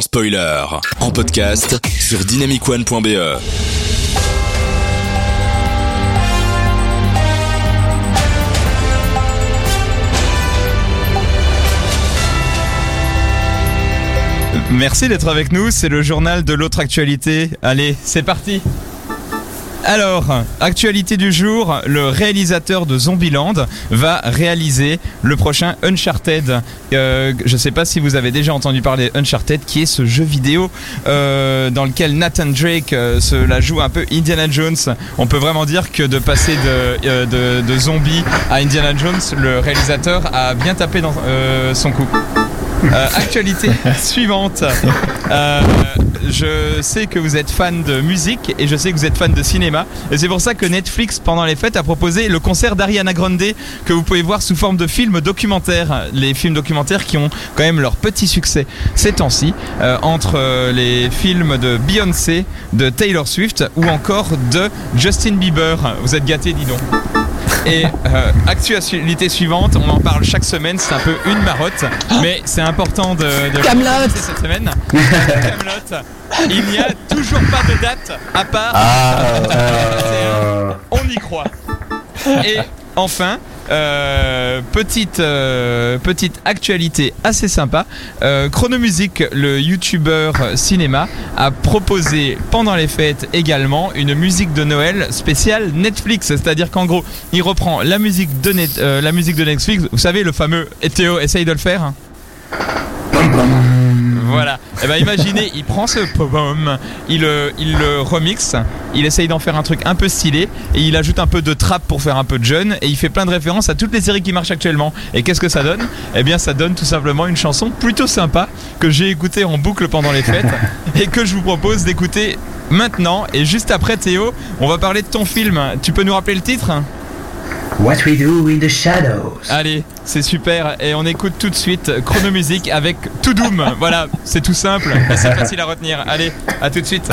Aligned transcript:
spoiler. 0.00 0.64
En 1.00 1.10
podcast 1.10 1.78
sur 1.98 2.24
dynamicone.be. 2.24 3.40
Merci 14.70 15.08
d'être 15.08 15.28
avec 15.28 15.52
nous, 15.52 15.70
c'est 15.70 15.88
le 15.88 16.02
journal 16.02 16.44
de 16.44 16.52
l'autre 16.52 16.80
actualité. 16.80 17.50
Allez, 17.62 17.96
c'est 18.02 18.22
parti 18.22 18.60
alors, 19.86 20.24
actualité 20.58 21.16
du 21.16 21.32
jour, 21.32 21.80
le 21.86 22.08
réalisateur 22.08 22.86
de 22.86 22.98
Zombieland 22.98 23.54
va 23.92 24.20
réaliser 24.24 24.98
le 25.22 25.36
prochain 25.36 25.76
Uncharted. 25.84 26.60
Euh, 26.92 27.32
je 27.44 27.52
ne 27.52 27.58
sais 27.58 27.70
pas 27.70 27.84
si 27.84 28.00
vous 28.00 28.16
avez 28.16 28.32
déjà 28.32 28.52
entendu 28.52 28.82
parler 28.82 29.12
Uncharted, 29.14 29.60
qui 29.64 29.82
est 29.82 29.86
ce 29.86 30.04
jeu 30.04 30.24
vidéo 30.24 30.72
euh, 31.06 31.70
dans 31.70 31.84
lequel 31.84 32.18
Nathan 32.18 32.46
Drake 32.46 32.92
euh, 32.92 33.20
se 33.20 33.36
la 33.36 33.60
joue 33.60 33.80
un 33.80 33.88
peu 33.88 34.04
Indiana 34.10 34.50
Jones. 34.50 34.96
On 35.18 35.28
peut 35.28 35.38
vraiment 35.38 35.64
dire 35.64 35.92
que 35.92 36.02
de 36.02 36.18
passer 36.18 36.56
de, 36.56 37.24
de, 37.26 37.60
de 37.60 37.78
zombie 37.78 38.24
à 38.50 38.56
Indiana 38.56 38.92
Jones, 38.96 39.40
le 39.40 39.60
réalisateur 39.60 40.34
a 40.34 40.54
bien 40.54 40.74
tapé 40.74 41.00
dans 41.00 41.14
son 41.74 41.92
coup. 41.92 42.08
Actualité 43.14 43.70
suivante. 44.02 44.64
Euh, 46.16 46.76
je 46.76 46.82
sais 46.82 47.06
que 47.06 47.18
vous 47.18 47.36
êtes 47.36 47.50
fan 47.50 47.82
de 47.82 48.00
musique 48.00 48.54
et 48.58 48.66
je 48.66 48.76
sais 48.76 48.92
que 48.92 48.96
vous 48.96 49.04
êtes 49.04 49.16
fan 49.16 49.32
de 49.32 49.42
cinéma. 49.42 49.86
Et 50.10 50.18
c'est 50.18 50.28
pour 50.28 50.40
ça 50.40 50.54
que 50.54 50.66
Netflix, 50.66 51.18
pendant 51.18 51.44
les 51.44 51.56
fêtes, 51.56 51.76
a 51.76 51.82
proposé 51.82 52.28
le 52.28 52.38
concert 52.38 52.76
d'Ariana 52.76 53.12
Grande 53.12 53.36
que 53.84 53.92
vous 53.92 54.02
pouvez 54.02 54.22
voir 54.22 54.42
sous 54.42 54.56
forme 54.56 54.76
de 54.76 54.86
film 54.86 55.20
documentaire. 55.20 56.06
Les 56.12 56.34
films 56.34 56.54
documentaires 56.54 57.04
qui 57.04 57.16
ont 57.16 57.30
quand 57.54 57.64
même 57.64 57.80
leur 57.80 57.96
petit 57.96 58.26
succès 58.26 58.66
ces 58.94 59.12
temps-ci. 59.12 59.54
Euh, 59.80 59.98
entre 60.02 60.70
les 60.72 61.10
films 61.10 61.58
de 61.58 61.76
Beyoncé, 61.76 62.44
de 62.72 62.90
Taylor 62.90 63.26
Swift 63.26 63.64
ou 63.76 63.84
encore 63.86 64.28
de 64.50 64.70
Justin 64.96 65.32
Bieber. 65.36 65.96
Vous 66.02 66.14
êtes 66.14 66.24
gâtés, 66.24 66.52
dis 66.52 66.64
donc. 66.64 66.80
Et 67.66 67.84
euh, 67.84 68.32
actualité 68.46 69.28
suivante, 69.28 69.76
on 69.76 69.88
en 69.88 69.98
parle 69.98 70.22
chaque 70.22 70.44
semaine, 70.44 70.78
c'est 70.78 70.94
un 70.94 71.00
peu 71.00 71.16
une 71.26 71.42
marotte, 71.42 71.84
mais 72.22 72.40
c'est 72.44 72.60
important 72.60 73.14
de, 73.16 73.24
de 73.24 73.60
Camelot 73.60 74.08
cette 74.14 74.38
semaine. 74.38 74.70
Camelot, 74.90 76.04
il 76.48 76.64
n'y 76.66 76.78
a 76.78 76.88
toujours 77.08 77.40
pas 77.50 77.62
de 77.68 77.80
date 77.80 78.12
à 78.32 78.44
part. 78.44 78.72
Ah, 78.72 79.16
euh... 79.50 80.72
On 80.92 81.08
y 81.08 81.16
croit. 81.16 81.46
Et 82.44 82.58
enfin, 82.94 83.38
euh, 83.70 84.60
petite, 84.72 85.20
euh, 85.20 85.98
petite 85.98 86.40
actualité 86.44 87.12
assez 87.24 87.48
sympa. 87.48 87.86
Euh, 88.22 88.48
Chronomusique, 88.48 89.24
le 89.32 89.60
youtubeur 89.60 90.34
cinéma, 90.54 91.08
a 91.36 91.50
proposé 91.50 92.38
pendant 92.50 92.74
les 92.74 92.88
fêtes 92.88 93.28
également 93.32 93.92
une 93.94 94.14
musique 94.14 94.52
de 94.52 94.64
Noël 94.64 95.08
spéciale 95.10 95.72
Netflix. 95.74 96.28
C'est-à-dire 96.28 96.70
qu'en 96.70 96.86
gros, 96.86 97.04
il 97.32 97.42
reprend 97.42 97.82
la 97.82 97.98
musique 97.98 98.40
de, 98.40 98.54
euh, 98.78 99.00
Netflix. 99.44 99.84
Vous 99.90 99.98
savez, 99.98 100.22
le 100.22 100.32
fameux 100.32 100.68
Théo, 100.94 101.18
essaye 101.18 101.44
de 101.44 101.52
le 101.52 101.58
faire. 101.58 101.92
Et 104.86 104.88
eh 104.88 104.92
ben 104.92 105.02
imaginez, 105.02 105.50
il 105.56 105.64
prend 105.64 105.88
ce 105.88 105.98
pom, 106.16 106.78
il, 107.08 107.24
euh, 107.24 107.50
il 107.58 107.76
le 107.76 108.02
remixe, 108.02 108.54
il 108.94 109.04
essaye 109.04 109.26
d'en 109.26 109.40
faire 109.40 109.56
un 109.56 109.64
truc 109.64 109.80
un 109.84 109.96
peu 109.96 110.08
stylé 110.08 110.48
et 110.76 110.80
il 110.80 110.94
ajoute 110.94 111.18
un 111.18 111.26
peu 111.26 111.42
de 111.42 111.54
trap 111.54 111.82
pour 111.88 112.00
faire 112.00 112.16
un 112.16 112.22
peu 112.22 112.38
de 112.38 112.44
jeune 112.44 112.76
et 112.80 112.86
il 112.86 112.96
fait 112.96 113.08
plein 113.08 113.26
de 113.26 113.32
références 113.32 113.68
à 113.68 113.74
toutes 113.74 113.92
les 113.92 114.00
séries 114.00 114.22
qui 114.22 114.30
marchent 114.30 114.52
actuellement. 114.52 114.94
Et 115.12 115.24
qu'est-ce 115.24 115.40
que 115.40 115.48
ça 115.48 115.64
donne? 115.64 115.88
Eh 116.14 116.22
bien, 116.22 116.38
ça 116.38 116.54
donne 116.54 116.76
tout 116.76 116.84
simplement 116.84 117.26
une 117.26 117.36
chanson 117.36 117.70
plutôt 117.70 118.06
sympa 118.06 118.48
que 118.78 118.88
j'ai 118.88 119.10
écoutée 119.10 119.42
en 119.42 119.58
boucle 119.58 119.88
pendant 119.88 120.12
les 120.12 120.22
fêtes 120.22 120.46
et 120.94 121.08
que 121.08 121.24
je 121.24 121.34
vous 121.34 121.42
propose 121.42 121.82
d'écouter 121.82 122.38
maintenant. 122.70 123.26
Et 123.34 123.44
juste 123.44 123.72
après, 123.72 123.96
Théo, 123.96 124.32
on 124.60 124.68
va 124.68 124.78
parler 124.78 125.02
de 125.02 125.08
ton 125.08 125.24
film. 125.24 125.60
Tu 125.82 125.90
peux 125.90 126.04
nous 126.04 126.14
rappeler 126.14 126.36
le 126.36 126.42
titre? 126.42 126.70
What 127.78 127.96
We 128.06 128.18
Do 128.18 128.48
in 128.48 128.58
the 128.58 128.68
Shadows. 128.68 129.38
Allez, 129.50 129.84
c'est 130.04 130.22
super. 130.22 130.76
Et 130.80 130.94
on 130.94 131.04
écoute 131.04 131.34
tout 131.38 131.50
de 131.50 131.54
suite 131.54 131.92
Chronomusique 132.04 132.70
avec 132.70 132.96
To 133.22 133.34
Doom. 133.34 133.74
voilà, 133.78 134.06
c'est 134.24 134.40
tout 134.40 134.54
simple 134.54 134.88
c'est 135.16 135.34
facile 135.34 135.60
à 135.60 135.66
retenir. 135.66 136.02
Allez, 136.06 136.32
à 136.60 136.70
tout 136.70 136.80
de 136.80 136.86
suite. 136.86 137.08